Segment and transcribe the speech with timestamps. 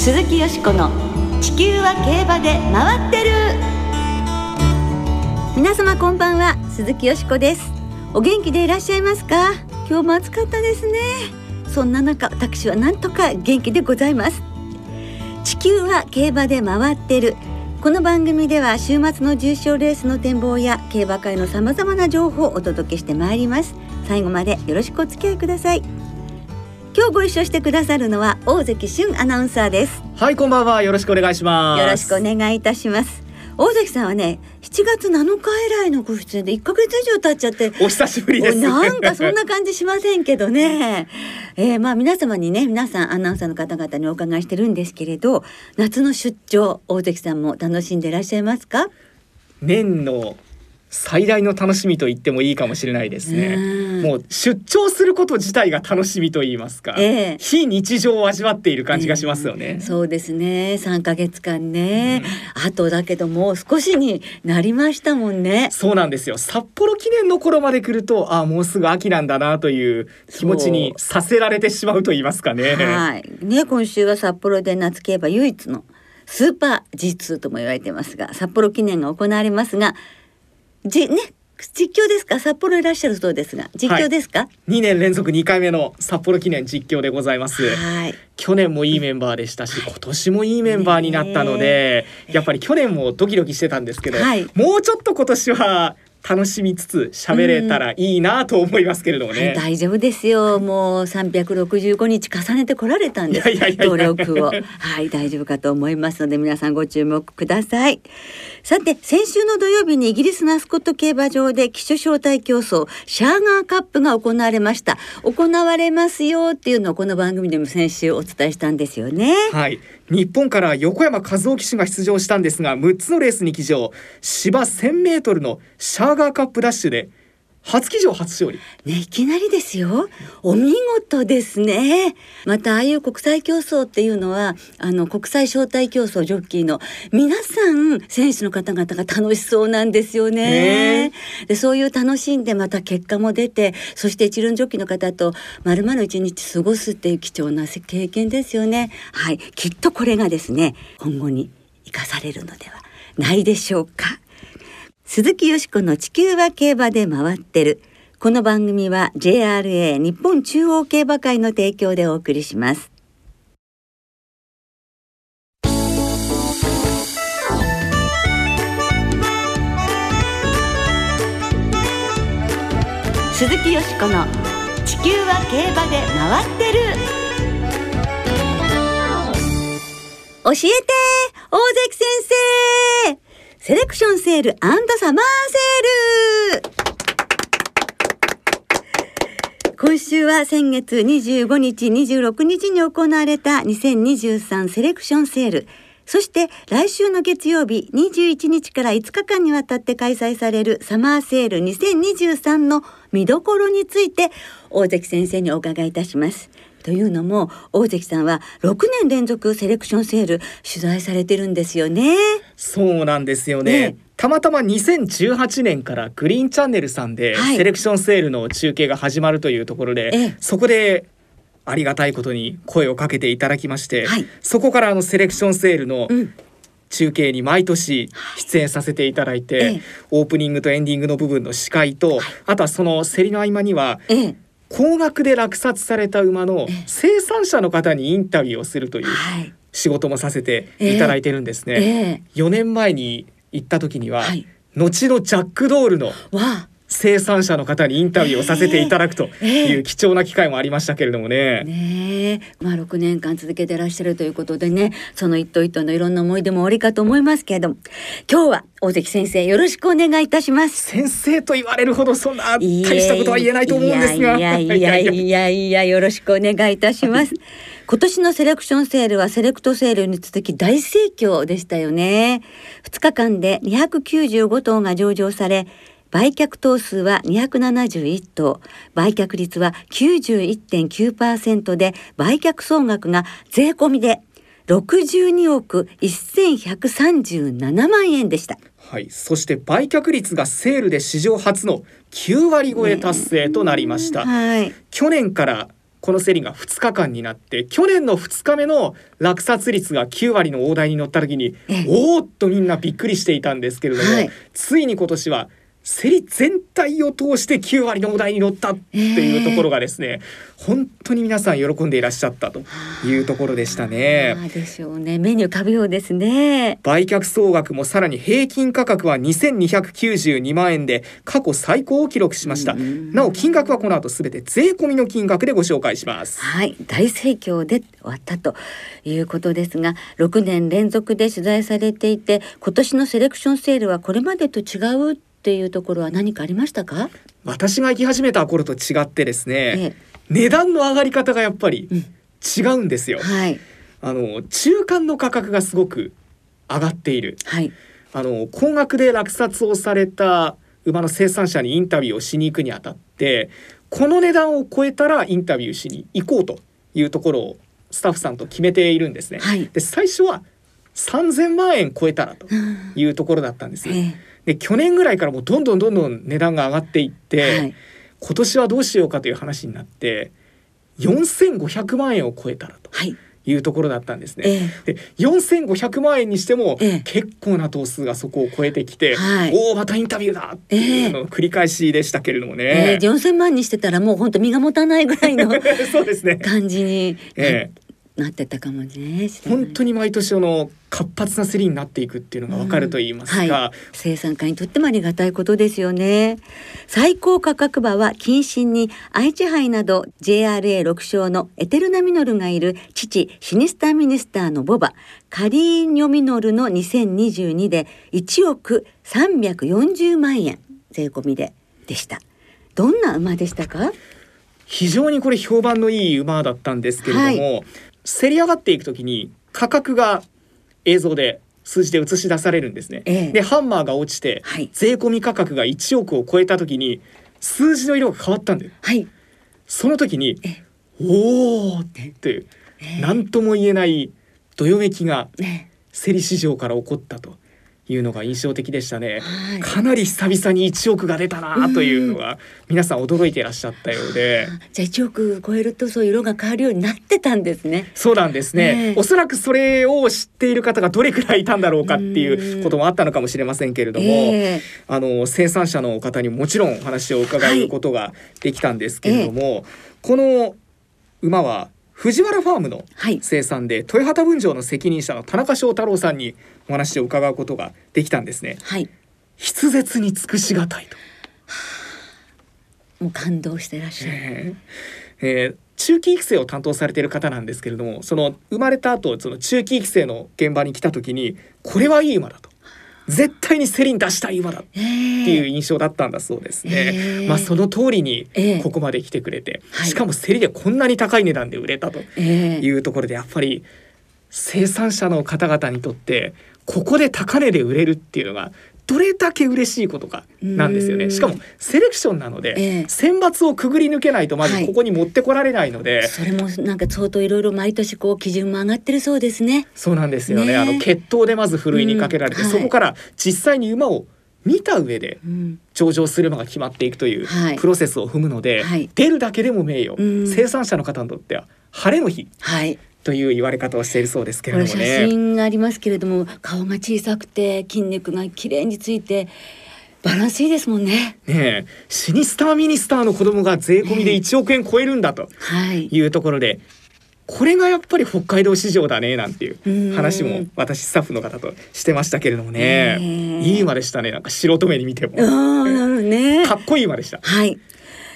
[0.00, 0.88] 鈴木よしこの
[1.42, 3.30] 地球は競馬で回ってる。
[5.54, 7.70] 皆様こんばんは鈴木よしこです。
[8.14, 9.52] お元気でいらっしゃいますか？
[9.90, 10.98] 今日も暑かったですね。
[11.68, 14.42] そんな中私はなんとか元気でございます。
[15.44, 17.36] 地球は競馬で回ってる。
[17.82, 23.74] この番組では週末の重賞レースの展望や競馬会のさまざまな情報をお届けしてまいります。
[24.08, 25.82] 最後までよろしくお付き合いください。
[26.96, 30.02] 今日ご一緒してくださるのは大関俊アナウンサーです。
[30.16, 30.82] はいこんばんは。
[30.82, 31.80] よろしくお願いします。
[31.80, 33.22] よろしくお願いいたします。
[33.56, 38.58] 大関さんはね7月7日以来のご出演で1ヶ月以上経っちゃってお久しぶりです。
[38.58, 41.06] なんかそんな感じしませんけどね。
[41.56, 45.44] えー、まあ皆様にね皆さんアナウンサーの方々にお伺いしてるんですけれど
[45.76, 48.88] 夏の出張大関さんも楽しんでいらっしゃいますか？
[49.62, 50.36] 年の
[50.90, 54.02] 最大の楽しみと言ってもいいかもしれないですね。
[54.02, 59.66] もう出張すること自体が楽しみと言いますか、えー、非日常を味わっている感じがしますよね。
[59.66, 60.78] えー、そうですね。
[60.78, 62.24] 三ヶ月間ね、
[62.56, 65.68] うん、あとだけどもう少しになりましたもんね。
[65.70, 66.36] そうなんですよ。
[66.38, 72.74] 札幌記念の頃まで来ると、あもうすぐ秋なんだなという気持ちにさせられてしまうと言いますかね。
[72.74, 73.24] はい。
[73.42, 75.84] ね今週は札幌で夏競馬唯一の
[76.26, 79.94] スーパー G2 とも言われてますが、札幌記念が行われますが。
[80.84, 81.16] じね
[81.74, 82.40] 実況ですか？
[82.40, 87.76] 札幌いらっしゃるそうですが実況ですか、はい、2年連続2回目の札幌記念実況でございます。
[87.76, 88.14] はい。
[88.36, 95.96] 去年もいいメンバーでしたし今年もいいメンバーになったのでやっぱり去年もドキドキしてたんですけど、はい、もうちょっと今年は
[96.28, 100.60] 楽しみつつ喋れたらいいなと思いますけれどもね、はい、大丈夫ですよ。
[100.60, 103.76] もう365日重ねてこられたんです。
[103.78, 104.50] 努力を。
[104.78, 108.00] はい大丈夫かと思いますので皆さんご注目ください。
[108.62, 114.98] さて先週の土曜日にイギリスのアスコット競馬場で騎手招待競争シャーガーカップが行われました。
[115.22, 119.34] 行われますよっていうのをこの番組でも先週お伝えしたんですよね。
[119.52, 119.80] はい
[120.10, 123.92] 日本から横山和夫騎手が出場したんですが6つのレースに騎乗。
[124.20, 127.10] 芝 1000m のシャーガーカップダッシュで
[127.62, 128.58] 初騎乗初勝利。
[128.84, 130.08] ねいきなりですよ。
[130.42, 132.14] お見事ですね。
[132.46, 136.80] またああいう国際競争っていうのはあの国際招待競争ジョッキーの
[137.12, 141.12] 皆さん選手の方々が楽しそうなんですよね。
[141.46, 145.32] でそういう楽しんでまた結果も出てそして一輪ジョッキーの方と
[145.62, 148.90] まるまる一日過ごすっていう貴重な経験ですよね。
[149.12, 149.38] はい。
[149.38, 151.50] きっとこれがですね今後に
[151.84, 152.82] 生かされるのでは
[153.16, 154.19] ないでしょうか
[155.12, 157.82] 鈴木よしこの地球は競馬で回ってる。
[158.20, 162.92] この番組は JRA 日本中央競馬会の提供でお送りします。
[173.32, 174.26] 鈴木よしこの
[174.86, 176.78] 地球は競馬で回ってる。
[180.44, 180.68] 教えて
[181.50, 182.06] 大関先
[183.16, 183.29] 生
[183.62, 184.56] セレクションセール
[184.98, 186.72] サマーセー
[189.68, 195.68] ル今週は先月25日、26日に行われた2023セレクションセール。
[196.06, 202.82] そして来週の月曜日21日から5日間にわたって開催されるサマーセール2023の
[203.12, 204.30] 見どころについて
[204.70, 206.48] 大関先生にお伺いいたします。
[206.82, 212.16] というのも大関さんは6年連続セレクションセール取材されてるんですよね。
[212.56, 213.70] そうなんですよね。
[213.70, 213.96] ね。
[214.16, 221.06] たまたま2018年からグリーンチャンネルさんでセレクションセールの中継が始まるというところで、はい、そこで
[221.64, 226.08] ありがたいことに声をかけていただきまして、はい、そこからあのセレクションセールの、
[226.90, 234.00] 中継に毎年出演させていただいて、はい、オープニングとエンディングの部分の司会と、あとはその競りの合間には、
[234.70, 239.06] 高額で落札された馬の生産者の方にインタビューをするという
[239.72, 242.22] 仕事もさせていただいてるんですね。
[242.36, 244.24] 4年前に行った時には、
[244.76, 246.12] 後のジャックドールの
[246.90, 251.64] 生産者の方にインタビューをさせていただくという貴重な機会もありましたけれどもね。
[251.64, 254.92] ねまあ6年間続けてらっしゃるということでね。
[255.14, 257.76] その一頭一頭のいろんな思い出もおありかと思いますけれども。
[258.30, 260.76] 今日は大関先生よろしくお願いいたします。
[260.76, 264.36] 先生と言われるほどそんな大したことは言えないと思うんですが。
[264.36, 265.48] いやいやいやいや。
[265.48, 267.34] いやよろしくお願いいたします。
[267.86, 272.42] 今年のセレクションセールはセレクトセールに続き大盛況でしたよね。
[272.84, 275.66] 2日間で295頭が上場され
[276.10, 278.60] 売却頭数は271頭、
[278.94, 284.20] 売却率は91.9%で、売却総額が税込みで
[284.66, 288.58] 62億1137万円でした。
[288.76, 294.24] はい、そして売却率がセールで史上初の9割超え達成となりました。
[294.24, 295.68] はい、去年から
[296.00, 301.54] この競りが2日間になって去年の2日目の落札率が9割の大台に乗った時に
[301.86, 305.50] おおっとみんなびっくりしていたんですけれども、はい、ついに今年は
[305.82, 310.20] 競り全体を通して9割のお題に乗ったっていうところがですね、
[310.58, 312.62] えー、本当に皆さん喜んでいらっしゃったと
[313.04, 314.36] いうところでしたね。
[314.52, 315.18] でしょうね。
[315.18, 316.78] メニュー食べようですね。
[316.82, 322.74] 売却総額もさらに平均価格は2292万円で過去最高を記録しました。
[322.74, 326.40] なお金額はこの後すべて税込みの金額でご紹介します。
[326.40, 326.76] はい。
[326.86, 328.54] 大盛況で終わったと
[329.04, 334.78] いうことですが6年連続で取材されていて今年のセレクションセールはこれまでと違
[335.12, 337.08] うっていうところは何かありましたか？
[337.46, 339.94] 私が行き始めた頃と違ってですね、ええ、
[340.28, 341.88] 値段の上がり方がやっぱり
[342.58, 343.58] 違うんですよ、うんはい、
[344.02, 346.12] あの中間の価格がすごく
[346.68, 347.72] 上がっている、はい、
[348.12, 353.48] あの高額で落札をされた馬の生産者にインタビューをしに行くにあたって
[353.88, 356.58] この値段を超えたらインタビューしに行こうと
[356.92, 357.56] いうところを
[357.90, 359.38] スタッフさんと決めているんですね。
[359.38, 360.42] はい、で最初は
[360.94, 362.46] 3000万円超えたらと
[362.94, 363.94] いうところだったんですよ。
[363.94, 367.74] ええで去年ぐらいからもうどんどんどんどん値段が上がっていって、はい、
[368.20, 370.32] 今年はどうしようかという話になって
[370.98, 372.90] 4500万円を超えたらと。
[372.92, 373.16] はい。
[373.46, 374.44] いうところだったんですね。
[374.46, 382.64] えー、で4500万円にしても、結構な頭数がそこを超えてきて、はい、おおまたインタビューだっていうの繰り返しでしたけれどもね。
[382.64, 385.50] えー、4000万にしてたらもう本当身が持たないぐらいの
[385.90, 386.36] そうですね。
[386.36, 387.79] 感じに、えー、
[388.20, 396.36] なってたかもね本当に毎年あの活発な競りになっていくっていうのがわかると言いますか、うんはい、生産家にとってもありがたいことですよね。
[396.86, 404.92] 最高価格馬は謹慎に愛知杯など JRA6 勝のエテルナミノルがいる父シニスターミニスターのボバ。
[405.30, 410.58] カリーニョミノルの2022で1億340万円
[410.90, 411.52] 税込みで
[411.86, 412.20] でした。
[412.74, 413.92] どんな馬でしたか？
[414.66, 417.64] 非常にこれ評判のいい馬だったんですけれども、はい
[418.04, 420.22] 競り上がっていくときに価格が
[420.84, 423.02] 映像で数字で映し出されるんですね。
[423.04, 427.00] ええ、でハンマーが落ちて、はい、税込み価格が1億を超えた時に
[427.40, 428.72] 数字の色が変わったんだよ。
[428.82, 429.06] はい、
[429.66, 430.36] その時に
[431.00, 432.44] 「おお!」って
[433.00, 434.10] 何とも言えない
[434.56, 435.28] どよめきが
[435.92, 437.36] 競り市場から起こったと。
[437.92, 442.38] いうのが印象的でしたね、はい、かなり久々に1億が出たなというのが
[442.68, 444.46] 皆さん驚いていらっしゃったようで。
[444.72, 447.90] じゃあ1億超えるとそう色が変わるようになってたんですね。
[447.96, 459.58] そうなんですね、おそらくそれを知っている方がどれくらいいたんだろうかっていうこともあったのかもしれませんけれども、えー、あの生産者の方にもちろん話を伺うことができたんですけれども、はいえ。
[459.58, 459.64] ー、
[460.02, 460.54] この
[461.22, 461.70] 馬は
[462.00, 462.86] 藤原ファームの
[463.20, 466.34] 生産で、はい、豊畑分譲の責任者の田中翔太郎さんに
[466.66, 468.56] お話を伺うことができたんですね。
[468.62, 468.88] はい、
[469.36, 470.96] 筆舌に尽くしがたいと。
[473.04, 474.12] もう感動してらっしゃる。
[474.14, 474.56] えー、
[475.20, 482.49] えー、中期育成を担当されている方なんですけれどもその生まれた後その中期育成の現場に来た時にこれはいい馬だと
[483.10, 486.72] 絶対に競りに出したい馬だっていう印象だったんだそうですね。
[486.72, 488.28] えー、まあその通りに
[488.62, 493.64] ここまで来てくれて、えー、しかも競りでこんなに高い値段で売れたというところでやっぱり
[494.30, 496.34] 生産者の方々にとって
[496.64, 498.52] ここで高値で売れるっていうのが
[498.90, 501.10] どれだけ嬉しいことかなんですよね。
[501.10, 509.68] しかもセレクションなので、ええ、選抜をくぐり抜けないとまずここに持ってこられないので、はい、それもなんか相当いろいろ毎年こう基準も上がってるそうですね。
[509.76, 512.48] そうなんですよね、ね、あの決闘でまずふるいにかけられて、うん。
[512.48, 514.06] はい、そこから実際に馬を
[514.44, 515.20] 見た上で
[515.72, 517.28] 上場する馬が決まっていくという
[517.58, 524.86] プロセスを踏むので、はい、出るだけでも名誉、うん、生産者の方にとっては晴れの日、はい、という言われ方をしているそうですけれどもね。
[524.86, 529.28] 写真がありますけれども顔が小さくて筋肉が綺麗について
[530.02, 531.18] バランスいいですもんね。
[531.26, 535.28] ねシニスターミニスターの子供が税込みで1億円超えるんだと
[535.90, 536.00] い。
[536.00, 536.60] うところで、ね、
[537.26, 544.10] これがやっぱり北海道市場だねなんていう話も私スタッフの方としてましたけれどもね、いい馬でしたね。
[544.10, 545.16] なんか素人目に見ても、
[546.02, 547.20] ね、かっこいい馬でした。
[547.22, 547.58] はい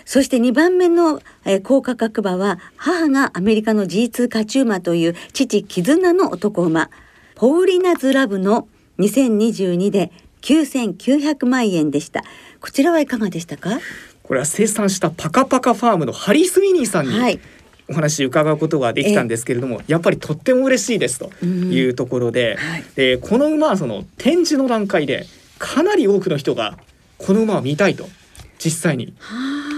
[0.04, 6.90] そして2番目の、えー、高価格馬は母がアメリカの G2 勝ち馬という父絆の男馬。
[7.34, 8.68] ポーリナズラブの
[8.99, 12.23] 2022で9900万円でした。
[12.61, 13.80] こちらはいかがでしたか？
[14.23, 17.40] これは生産したパカパカファームのハリス・ミニーさんに、はい、
[17.88, 25.26] お話伺うことができたんですけれども、やっぱりとっても嬉しいですというところではい、でこの馬はその展示の段階で
[25.58, 26.78] かなり多くの人が
[27.18, 28.08] この馬を見たいと
[28.64, 29.14] 実際に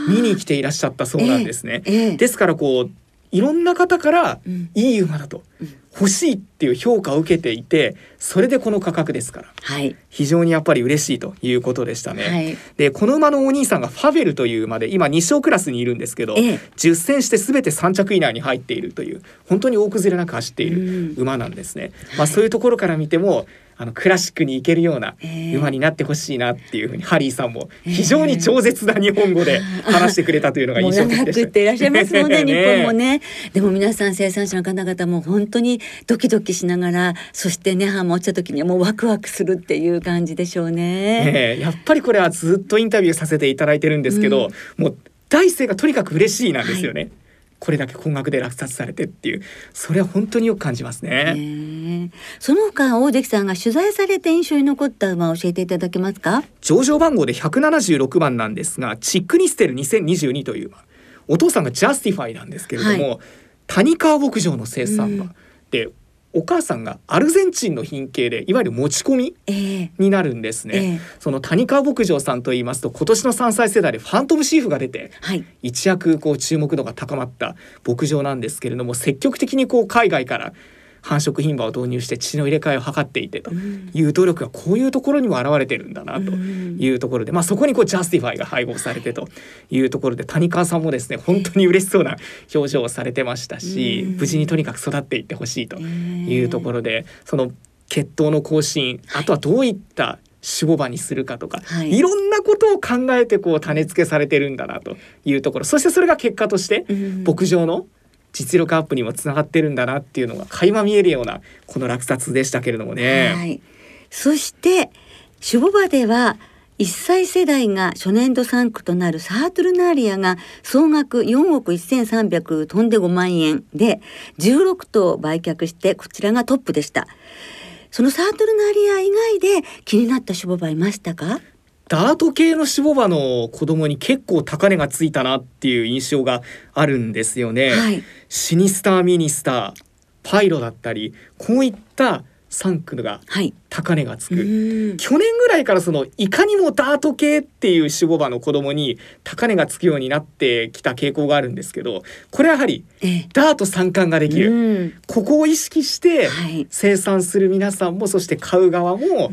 [0.08, 1.82] 見に来ていらっしゃったそうなんですね。
[1.84, 2.90] えーえー、ですからこう
[3.32, 4.40] いろんな方から
[4.74, 12.22] いい馬だと、うん、欲しいっていう評価を受けていてそれでこの価格ですから、はい、非常にやっぱり嬉しいということでしたね。
[12.22, 21.90] はい、でこの馬のお兄さんがファベルという馬で今2勝クラスにいるんですけど、ええ、10戦して全て3着以内に入っているという本当に大崩れなく走っている馬なんですね。
[22.16, 23.46] まあ、そういうところから見ても
[23.78, 25.16] あのクラシックに行けるような
[25.54, 31.48] 馬になってほしいなっていうふうに、ハリーさんも非常に超絶な日本語で話してくれたというのが印象的でした。
[31.48, 33.20] っていらっしゃいますもんね 日本もね。
[33.52, 41.56] でも皆さん生産者の方々も本当にドキドキしながらそしてねハも落ちた時にはもうワクワクするっていう感じでしょうね。
[41.56, 44.96] ねやっぱりこれはずっとインタビューさせていただいてるんですけど、うん、もう
[45.28, 47.00] 第一声がとにかく嬉しいなんですよね。
[47.02, 47.10] はい
[47.58, 52.10] これだけ高額で落札されてっていうそれは本当によく感じますね。
[52.38, 56.42] その他大関さんが取材されて印象に残った馬を教えていただけますか？
[56.60, 60.84] 上場番号で176番なんですがチックニステル2022という馬。
[61.28, 63.18] お父さんがジャスティファイなんですけれども、はい、
[63.66, 65.34] 谷川牧場の生産馬、うん、
[65.70, 65.88] で
[66.36, 69.34] お母さんがアルゼンチンの牝系でいわゆる持ち込み
[69.98, 70.96] になるんですね、えーえ。
[70.96, 80.52] ー、その谷川牧場さんと言いますと今年の3歳世代でファントムシーフが出て、はい、一躍こう注目度が高まった牧場なんですけれども積極的にこう海外から
[81.06, 83.52] 繁殖牝馬を導入して血の入れ替えを図っていてと。
[83.52, 89.28] いう努力がこういうところにも表れてるんだなというところで、まあ、そこにこうジャスティファイが配合されてと
[89.70, 92.16] いうところで谷川さんもですね本当に嬉しそうな
[92.54, 97.52] 表情をされてましたし無事にとにかく育っていってほしいというところでその
[97.88, 100.18] 血統の更新あとはどういった
[100.60, 105.64] 守護馬にするかとか、はい、いろんなことを考えてこう種付けされてるんだなというところ。
[105.64, 106.86] そしてそれが結果として
[107.24, 107.86] 牧場の
[108.36, 113.32] 実力アップにもつながってるんだなっていうのが垣間見えるようなこの落札でしたけれどもね。
[113.34, 113.62] はい、
[114.10, 114.90] そして
[115.40, 116.36] 守護場では
[116.78, 124.02] 1歳世代が初年度産区となるサートルナーリアが総額4億1300飛んで5万円で
[124.38, 127.08] 16頭売却してこちらがトップでした。
[127.90, 131.40] そのサートルナーリア以外で気になった守護場いましたか？
[131.88, 136.42] ダート系の守護馬の子供に結構高値がついたなっていう印象が
[136.74, 137.70] あるんですよね。
[137.70, 139.86] はい、シニスターミニスター
[140.24, 142.24] パイロだったりこういった
[142.56, 143.20] 3区が
[143.68, 152.84] 高値がつく、はい、去年ぐらいからそのいかにもダート系っていう守護馬の子供に高値がつくようになってきた傾向があるんですけどこれはやはり
[153.34, 156.30] ダート三冠ができる、ここを意識して
[156.70, 159.30] 生産する皆さんもそして買う側もこう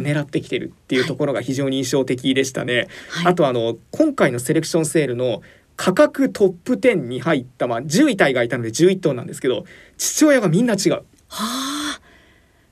[0.00, 2.88] 狙ってきてるっていうところが非常に印象的でしたね。
[3.08, 5.42] はい、あとあの今回のセレクションセールの
[5.76, 9.64] 価格トップ10に入った、まあ、10位体がいたので11頭なんですけど
[9.96, 10.92] 父親がみんな違う。
[10.92, 12.00] はあ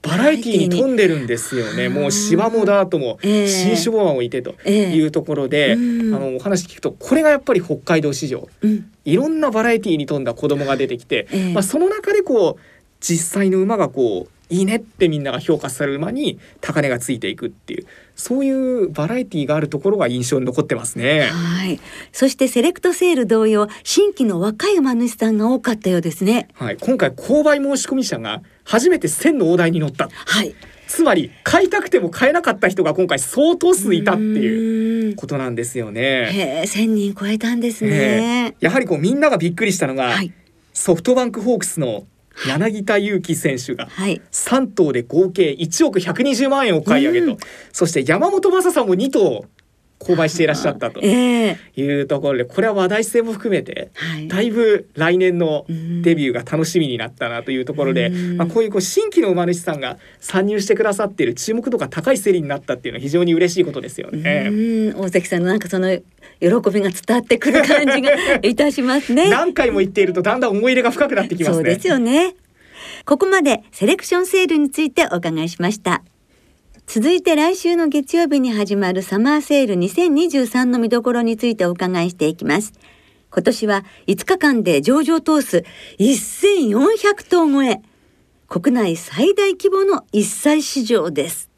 [0.07, 1.89] バラエティーに富んでるんですよね。
[1.89, 12.61] もう芝もダートも新種ボアもいてというところで、えー、あのお話聞くとこれがやっぱり北海道市場、うん、いろんなバラエティーに富んだ子供が出てきて、えー、まあ、その中でこう
[13.01, 21.23] 実際の馬がこういいねってみんなが評価される馬に高値がついていくっていうそういうバラエティーがあるところが印象に残ってますね。
[21.23, 21.81] はい。
[22.13, 26.49] そしてセレクトセール同様、新規の若い馬主さんが多かったようですね。
[26.55, 26.77] はい。
[26.81, 30.09] 今回購買申し込み者が初めて1000の大台に乗った。
[30.11, 30.55] はい。
[30.87, 36.31] つまり買いたくても買えなかった人が今回相当数いたっていうことなんですよね。
[36.33, 38.55] へえ、1000人超えたんですね。
[38.61, 40.33] やはりこうみんながびっくりしたのが、はい、
[40.73, 42.07] ソフトバンクホークスの
[42.47, 47.39] 柳田悠岐選手が3頭で合計1億120万円を買い上げと、うん、
[47.73, 49.47] そして山本昌さんも2頭
[49.99, 51.57] 購買していらっしゃったと い
[52.01, 53.91] うところで、これは話題性も含めて、
[54.29, 55.65] だいぶ来年の
[56.03, 64.93] デビューが楽しみになったなというところで、まあ、こういうこう新規の馬主さんが参入してくださっている注目度が高い競りになったっていうのは非常に嬉しいことですよね。
[64.97, 66.03] 大関さんのなんかその喜
[66.41, 68.13] びが伝わってくる感じが
[68.43, 69.31] いたしますね。
[69.31, 71.55] 何回も言っているとだんだん思い入れが深くなってきますね。
[71.57, 72.35] そうですよね。
[73.05, 76.03] ここまでセレクションセールについてお伺いしました。
[76.87, 82.73] 続いて来週の月曜日に始まるサマーセール2023の見どころについてお伺いしていきます。
[83.29, 85.65] 今年は5日間で上場頭数
[85.99, 87.83] 1400頭超え。
[88.49, 91.51] 国内最大規模の一歳市場です。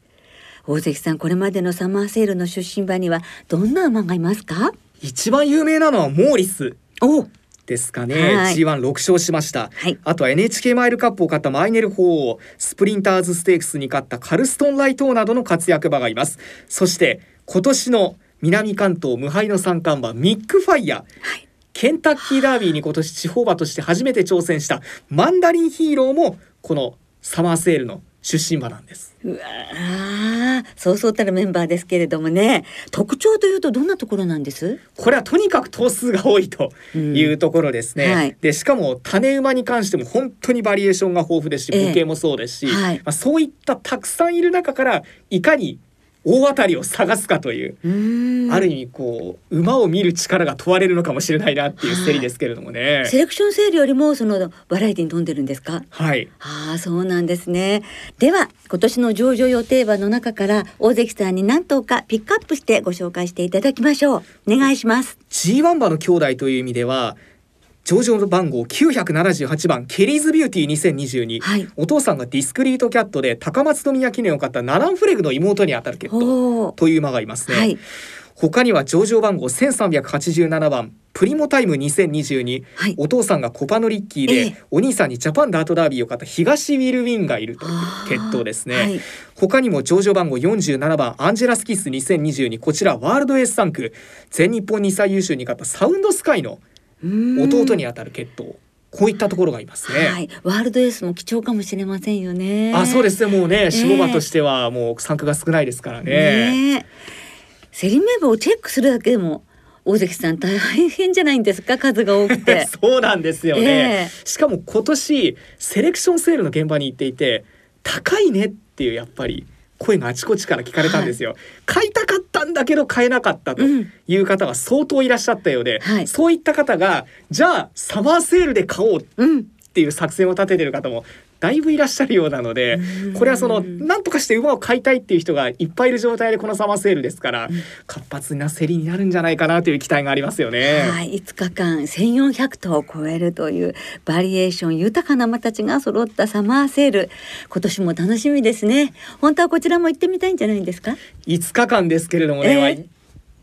[0.65, 4.71] 大関さん、これまでのサマーセールの出身馬にはどんな馬がいますか？
[4.99, 6.75] 一番有名なのはモーリス。
[7.01, 7.27] お
[7.69, 16.39] ですかね、はい、G16 勝しました、はい、あとは NHK マイルカップを勝ったマイネル法王スプリンターズステークスに勝ったカルストンライトーなどの活躍馬がいます。
[16.67, 21.47] そして今年の南関東無敗の三冠馬ミックファイヤー、はい。
[21.73, 29.15] ケンタッキーダービーに今年地方馬として初めて挑戦したマンダリンヒーローもこのサマーセールの出身馬なんです。
[29.23, 29.37] うわ
[30.75, 32.63] そうそうたるメンバーですけれどもね。
[32.91, 34.79] 特徴というとどんなところなんです？
[34.97, 38.13] これはとにかく頭数が多いというところですね、うん。
[38.13, 45.79] はい、でしかも種馬に関しても本当にバリエーションが豊富ですし母系もそうですし、えーはい、まあ、そういったたくさんいる中からいかに
[46.25, 55.83] 大当たりを探すかというある意味こう馬を見る力が問われるのかもしれないなっていう競りですけれどもね、セレクションセールよりもそのバラエティに富んでるんですか？
[55.89, 56.27] はい。
[56.39, 57.83] ああそうなんですね。
[58.17, 64.23] では今年の上場予定馬の中から大関さんに何頭かピックアップしてご紹介していただきましょう。
[64.53, 65.17] お願いします。
[65.29, 67.15] G1 馬の兄弟という意味では
[67.89, 77.79] 上場番号978番ケリーズビューティー2022、はい、お父さんがディスクリートキャットで高松宮記念を買ったナランフレグの妹にあたる血統という馬がいますね、はい、
[78.35, 87.71] 他には上場番号1387番プリモタイム2022、はい、お父さんがコパノリッキーで、えー、お兄さんにジャパンダートダービーを買った東ウィルウィンがいるという
[88.07, 89.01] 血統ですね、はい、
[89.35, 93.93] 他にも上場番号47番アンジェラスキス2022こちらワールドエース3区
[94.29, 96.59] 全日本2歳優秀に勝ったサウンドスカイの
[97.03, 98.55] 弟にあたる血統。
[98.91, 102.73] こういったところがいますね、はい、ワールドエースも貴重かもしれませんよね。
[102.73, 103.31] あそうですね。
[103.37, 106.75] もうね守護馬としてはもう参加が少ないですからね。
[106.75, 106.85] ね
[107.71, 109.43] セリメ部をチェックするだけでも
[109.85, 110.57] 大関さん大
[110.89, 111.77] 変じゃないんですか？
[111.77, 112.65] 数が多くて。
[112.81, 117.45] そうなんですよね、えー、しかも今年セレクションセールの現場に行っていて
[117.83, 119.45] 高いねっていうやっぱり
[119.79, 129.03] 声があちこちから聞かれたんですよ、はい、買いたかったんだけど買えなかったという方が相当いらっしゃったようで、うんそういった方がじゃあサマーセールで買おうっ
[129.73, 131.03] ていう作戦を立ててる方も
[131.39, 132.79] だいぶいらっしゃるようなので
[133.17, 140.81] これはその何とかして馬を買いたいっていう人がいっぱいいる状態でこのサマーセールですから、うん、活発な競りになるんじゃないかなという期待がありますよね。
[140.89, 143.73] はい、5日間1400頭を超えるという
[144.05, 147.09] バリエーション豊かな馬たちが揃ったサマーセール
[147.49, 148.93] 今年も楽しみですね。
[149.21, 152.98] 本当はこちらも行ってみたいんじゃないんですか？5日間ですけれどもね、えー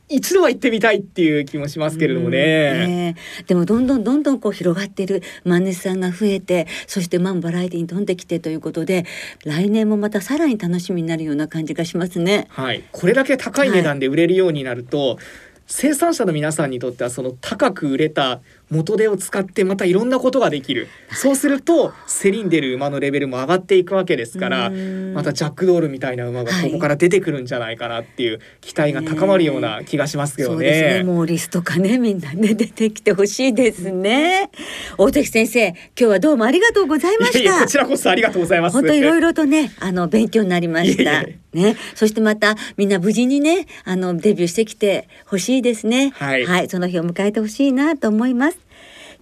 [0.08, 2.86] 一度は行ってみたいっていう気もしますけれどもね。
[2.86, 9.04] ねでもどんどんどんどんこう広がっているマネさんが増えてそしてマンバラエティに飛んできてということで
[9.44, 12.46] 来年もまたさらに楽しみになるような感じがしますね。
[12.50, 15.18] はい、これだけ高い値段で売れるようになると、はい、
[15.66, 20.88] 生産者の皆さんにとってはその高く売れた元手を使ってまたいろんなことができる。
[21.12, 21.92] そうすると
[22.22, 30.98] 競りんでる馬のレベルも上がっていくわけですからまたジャックドールみたいな馬がここから出てくるんじゃないかなっていう期待が高まるような気がしますけどね。
[30.98, 31.02] ね。
[31.04, 34.50] モーリスとかねみんなね出てきてほしいですね。
[34.98, 37.60] 大関先生今日はどうもありがとうございました。
[37.60, 38.74] こちらこそありがとうございます。
[38.74, 41.24] 本当いろいろとねあの勉強になりました。
[41.56, 48.55] ね、そしてまたみんな無事にねあのデビューしてきてほしいですね、はい、はい、その日を迎えてほしいなと思います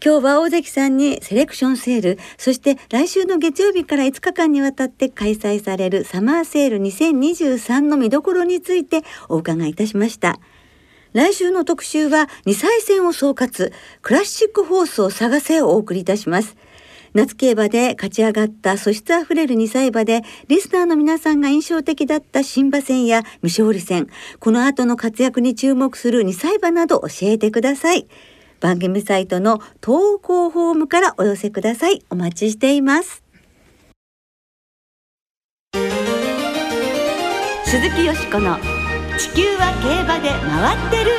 [0.02, 10.38] 今日は大関さんにセレクションセール、そして来週の月曜日から5日間にわたって開催されるサマーセール2023の見どころについてお伺いいたしました。
[11.12, 16.56] 来週の特集は2歳戦を総括、クラシックホースを探せをお送りいたします。
[17.14, 24.08] 夏競馬で勝ち上がった素質あふれる2歳馬で、リスナーの皆さんが印象的だった新馬戦や未勝利戦、
[24.40, 28.08] この後の活躍に注目する2歳馬など教えてください。
[28.64, 32.02] 番組サイトの投稿フォームからお寄せください。
[32.08, 33.22] お待ちしています。
[37.66, 38.56] 鈴木よしこの
[39.18, 41.10] 地球は競馬で回ってる。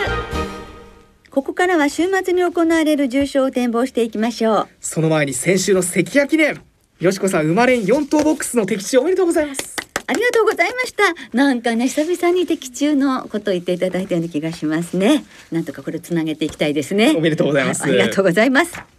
[1.30, 4.68] ここからは週末に行われる重賞を展望していきましょう。
[4.80, 6.60] その前に先週の関谷記念。
[7.00, 9.75] よしこさん生まれん4等ボックスの的中おめでとうございます
[10.08, 11.04] ありがとうございました。
[11.36, 15.26] なんかね久々に的中のことを言っていただいたような気がしますね。
[15.52, 17.14] なんとかこれつなげていきたいですね。
[17.16, 17.84] おめでとうございます。
[17.84, 18.95] ありがとうございます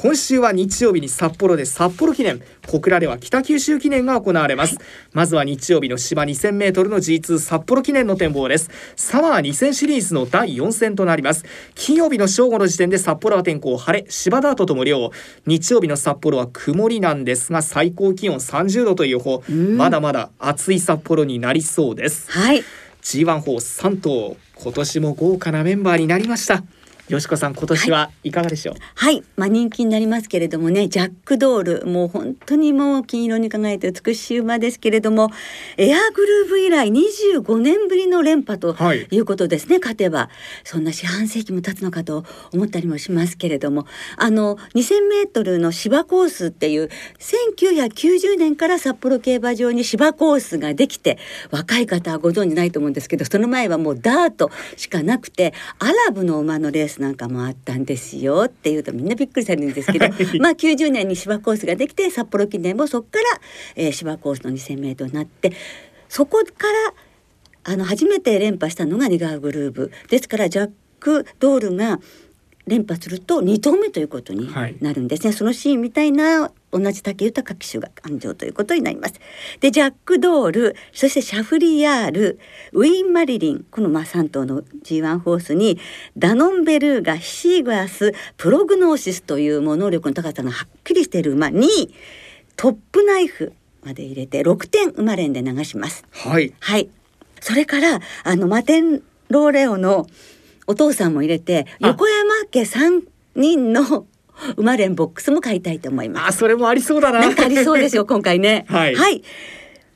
[0.00, 8.70] 今週は日曜日に札幌で札幌記念小倉では北九州記念が行われます、はい、まずは日曜日の芝 2000m の G2 札幌記念の展望です。
[8.94, 11.44] サマー2000シリーズの第4戦となります。
[11.74, 15.10] 金曜日の正午の時点で札幌は天候晴れ芝ダートとも良
[15.46, 22.30] 日曜日の札幌は曇りなんですが最高気温30度という予報まだまだ暑い札幌になりそうです。
[22.30, 22.62] はい。
[23.02, 26.62] G1 ホース3頭今年も豪華なメンバーになりました
[27.08, 28.30] よしこさん今年はい。
[28.30, 30.88] かがでしょう、はい、はい、まあ人気になりますけれどもね。
[30.88, 31.86] ジャックドール。
[31.86, 35.30] もう本当にもう金色に輝いて美しい馬ですけれども。
[35.78, 38.76] エアグルーヴ以来25年ぶりの連覇と
[39.10, 39.18] い。
[39.20, 40.28] うことですね、はい、勝てば。
[40.64, 43.86] そんな四半世紀も経つのかと思ったりもしますけれども。
[44.18, 46.90] あの2000メートルの芝コースっていう
[47.20, 51.16] 1990年から札幌競馬場に芝コースができて
[51.50, 60.08] 若い方はご存じないと思うんですけどその前はもうダートしかなくてアラブの馬のレーススなんかもあったんですよっていうとみんなびっくりされるんですけど、
[60.40, 63.24] まあ90年に芝コースができて札幌記念もそこから、
[63.76, 65.52] えー、芝コースの 2,000m になって
[66.08, 66.94] そこから
[67.64, 69.92] あの初めて連覇したのがリガーグルーブ。
[70.08, 72.00] ですからジャック・ドールが
[72.68, 74.48] 連覇すると2投目ということに
[74.80, 79.14] なるんですね、はい、そのシーンみたいな同じ竹豊騎手が誕生ということになります。
[79.60, 82.38] でジャック・ドールそしてシャフリヤール
[82.72, 85.78] ウィーン・マリリンこのまあ3頭の G1 ホースに
[86.16, 91.32] ダノンベルーガヒシーガスプログノーシスというも能力の高さがはっきりしている。
[91.32, 91.94] 馬に
[92.56, 93.52] トップナイフ
[93.84, 96.04] まで入れて6点馬連で流します。
[96.10, 96.52] はい。
[96.60, 96.88] はい。
[97.40, 100.06] それからあのマテンローレオの
[100.68, 103.02] お父さんも入れて横山家3
[103.34, 104.06] 人の
[104.56, 106.26] 馬連ボックスも買いたいと思います。
[106.28, 107.20] あ、それもありそうだな。
[107.20, 108.66] なんかありそうですよ、今回ね。
[108.70, 108.94] はい。
[108.94, 109.22] はい。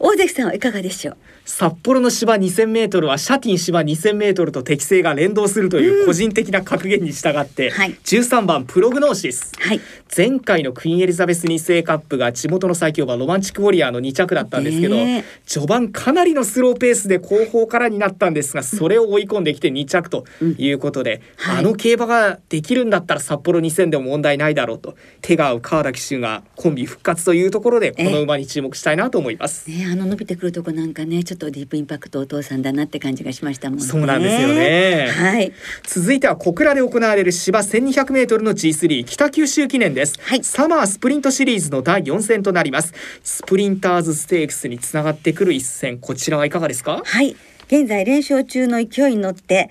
[0.05, 1.17] 大関さんはいかがでしょう？
[1.45, 9.81] 札幌の芝2000メートルはシャティン芝2000メートルと適性が連動するという個人的な格言に従って、うんはい、13番プログノーシス、はい、
[10.15, 15.21] 前回のクイーンエリザベス2世カップが地元の最強馬ロマンチックウォリアーの2着だったんですけど、え。
[15.21, 21.45] ー、序盤かなりのスローペースで後方からになったんですがそれを追い込んできて2着ということで、うん。
[21.45, 29.71] はい、あの競馬ができるんだったら札幌2000でも問題ないだろうと手が合う川田騎手がコンビ復活というところでこの馬に注目したいなと思います。
[29.71, 29.73] え。
[29.73, 33.85] ー、ね、あの伸びてくるとこなんかねちょっとディープインパクトお父さんだなって感じがしましたもんね。
[33.85, 35.09] そうなんですよね。
[35.11, 35.53] はい。
[35.83, 40.19] 続いては小倉で行われる芝1200メートルの G3 北九州記念です。
[40.23, 40.43] はい。
[40.43, 42.95] サマースプリントシリーズの第4戦となります。
[43.23, 47.03] スプリンターズステークスにつながってくる一戦、こちらはいかがですか？
[47.05, 47.37] はい。
[47.67, 49.69] 現在連勝中の勢いに乗って。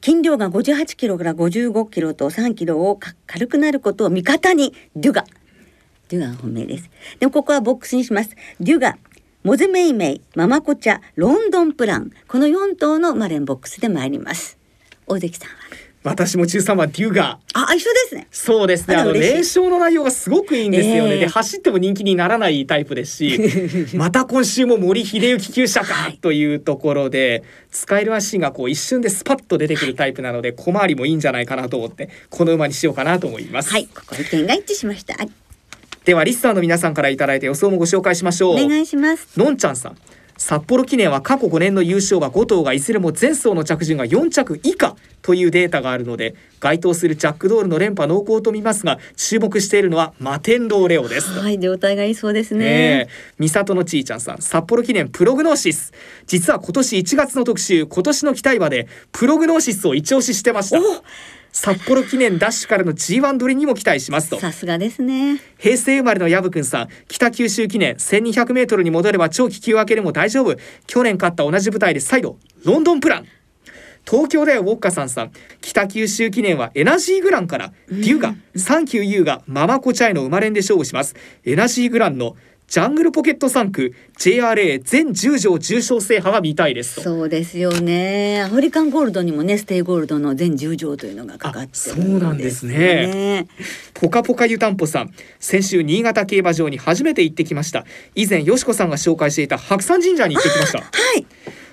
[0.00, 5.26] 斤量が58キロから55キロと3キロを軽くなることを味方にデュガ
[6.08, 8.96] デュガ本命ですでもここはボックスにしますデュガ
[9.42, 14.58] モズメイメイ、ママコチャ、ロンドンプラン、この4頭のマレンボックスで参ります。
[15.06, 15.54] 大関さんは？
[16.02, 18.26] 私も13番デュガあ、一緒ですね。
[18.30, 18.96] そうですね。
[18.96, 21.14] あの連勝の内容がすごくいいんですよね。
[21.14, 23.40] えー、で走っても人気にならないタイプですし、
[23.96, 33.70] また今週も森秀幸厩舎かというところで、使える足がこう一瞬でスパッと出てくるタイプなので、小回りもいいんじゃないかなと思ってこの馬にしようかなと思います。
[33.70, 35.16] はい、ここ意見が一致しました。
[36.10, 38.54] ではリスナーの皆さんからいただいた予想もご紹介しましょう。
[38.54, 39.38] お願いします。
[39.38, 39.96] のんちゃんさん。
[40.36, 51.30] 札幌記念は過去5年の優勝馬5頭がいずれも前走の着順が4着以下というデータがあるので該当するジャックドールの連覇濃厚と見ますが注目しているのはマテンローレオです。
[51.38, 53.06] はい状態がいいそうですね。
[53.38, 54.42] 三里のちーちゃんさん。
[54.42, 55.92] 札幌記念プログノーシス。
[56.26, 60.80] 実は今年1月の特集今年の期待馬でプログノーシスを一押ししてました
[61.52, 64.38] 札幌記念ダッシュからの G1 取りにも期待しますと。
[64.38, 65.40] さすがですね。
[65.58, 70.56] 平成生まれのヤブくんさん北九州記念1200メートルに戻れば超気球明けでも大丈夫。
[70.86, 73.26] 去年勝った同じ舞台で再度ロンドンプラン。
[74.08, 81.14] 東京ではウォッカさんさん北九州記念はエナジーグランからデュガ、サンキューユーがママコチャイの生まれんで勝負します。
[81.44, 82.36] エナジーグランの
[82.70, 88.42] ジャングルポケット3区 JRA 全10条重賞制覇が見たいですそうですよね。
[88.42, 93.48] アフリカンゴールドにもねステイゴールドの全10条というのがかかって、ね、そうなんですね。
[93.92, 95.12] ポカポカ湯たんぽさん。
[95.40, 97.84] 先週新潟競馬場に初めて行ってきました。
[98.14, 100.78] 以前よしこさんが紹介していた白山神社に行ってきました。
[100.78, 100.86] は
[101.18, 101.26] い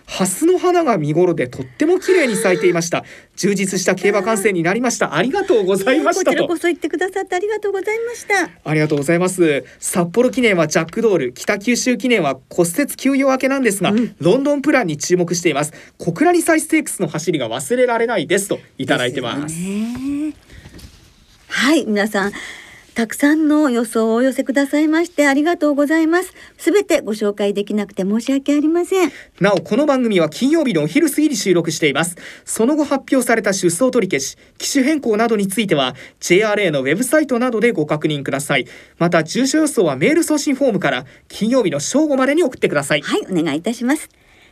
[0.07, 3.03] 蓮の花が見頃でとっても綺麗に咲いていました。
[3.35, 5.13] 充実した競馬観戦になりました。
[5.13, 8.49] ありがとうございましたこちらこそ言ってくださってありがとうございました。
[8.63, 9.65] ありがとうございます。
[9.79, 11.33] 札幌記念はジャックドール。
[11.33, 15.73] 北九州記念は骨折休養明けなんですが、うん、ロンドンプランに注目しています。
[15.97, 19.55] 小倉2歳ステークスの走りが忘れられないですといただいてます。
[21.49, 22.31] はい皆さん
[22.97, 26.33] たくさんの予想をお寄せくださいましてありがとうございます。
[26.57, 29.11] すべてご紹介できなくて申し訳ありません。
[29.39, 32.15] なおこの番組は金曜日のお昼過ぎに収録しています。
[32.43, 38.65] その後発表された出走取り消し機種変更などについては JRA のウェブサイトなどでご確認ください。
[38.97, 43.01] また住所予想はメール送信フォームから金曜日の正午までに送ってください。
[43.01, 44.09] はいお願いいたします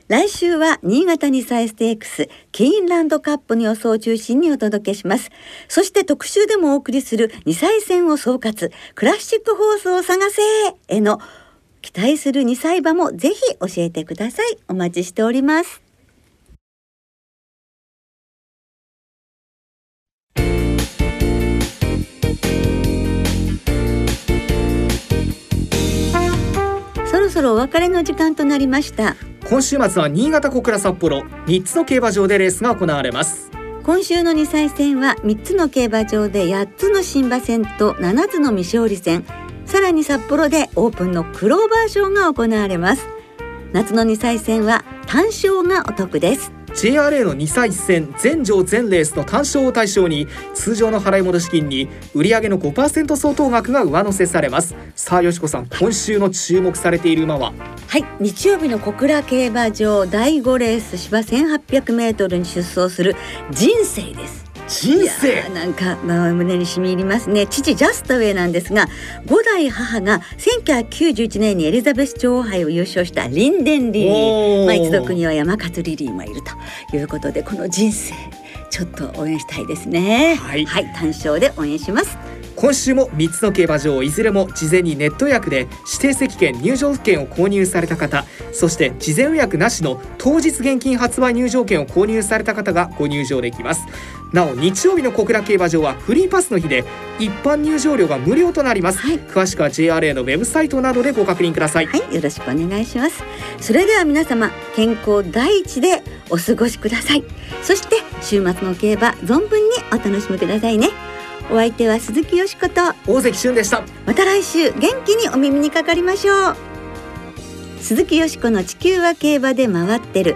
[0.07, 5.31] 来週は新潟2歳ステークスケインランドカップの予想を中心にお届けします。
[5.67, 10.43] そして特集でもお送りする2歳戦を総括、クラシックホースを探せ
[10.95, 11.19] への
[11.81, 14.59] 期待する2歳馬もぜひ教えてください。
[14.67, 15.84] お待ちしております。
[27.35, 29.17] そろお別れの時間となりました。
[29.49, 33.51] 今週末は新潟小倉札幌3つの競馬場でレースが行われます。
[33.83, 39.25] 今週の2歳戦は3つの競馬場で8つの新馬戦と7つの未勝利戦。
[39.65, 43.05] さらに札幌でオープンのクローバー賞が行われます。
[43.73, 54.75] 夏の2歳戦は単勝がお得です JRA の2歳戦全場全レースの単勝を対象に通常の払い戻し金に売上の5%相当額が上乗せされます。
[54.93, 57.53] さあよしこさん今週の注目されている馬は？
[57.87, 63.15] はい日曜日の小倉競馬場第5レース芝 1800m に出走する
[63.51, 64.44] 人生です。
[64.67, 65.49] 人生。
[65.49, 67.47] なんか、まあ、胸に染み入りますね。
[67.47, 68.87] 父ジャストウェイなんですが
[69.25, 76.41] 五代母が1991年にエリザベス女王杯を優勝したリンデンリリー、まあ、一族には山勝リリーもいる
[76.89, 78.13] ということでこの人生
[78.69, 80.35] ちょっと応援したいですね。
[80.35, 82.17] はい、はい、単勝で応援します。
[82.55, 93.85] 今週も3つの競馬場いずれも事前にネット予約で指定席券入場券を購入された方そして事前予約なしの当日現金発売入場券を購入された方がご入場できます
[94.35, 96.83] なお日曜日の小倉競馬場はフリーパスの日で
[97.19, 101.85] 一般入場料が無料となります、はい、詳しくは JRA のウェブサイトなどでご確認ください。
[101.85, 103.23] はいよろしくお願いします。
[103.61, 107.23] それでは皆様健康第一でお過ごしください。
[107.63, 110.89] そして週末の競馬存分にお楽しみくださいね。
[111.49, 113.83] お相手は鈴木よしこと大関俊でした。
[114.05, 116.55] また来週元気にお耳にかかりましょう。
[117.79, 120.35] 鈴木よしこの地球は競馬で回ってる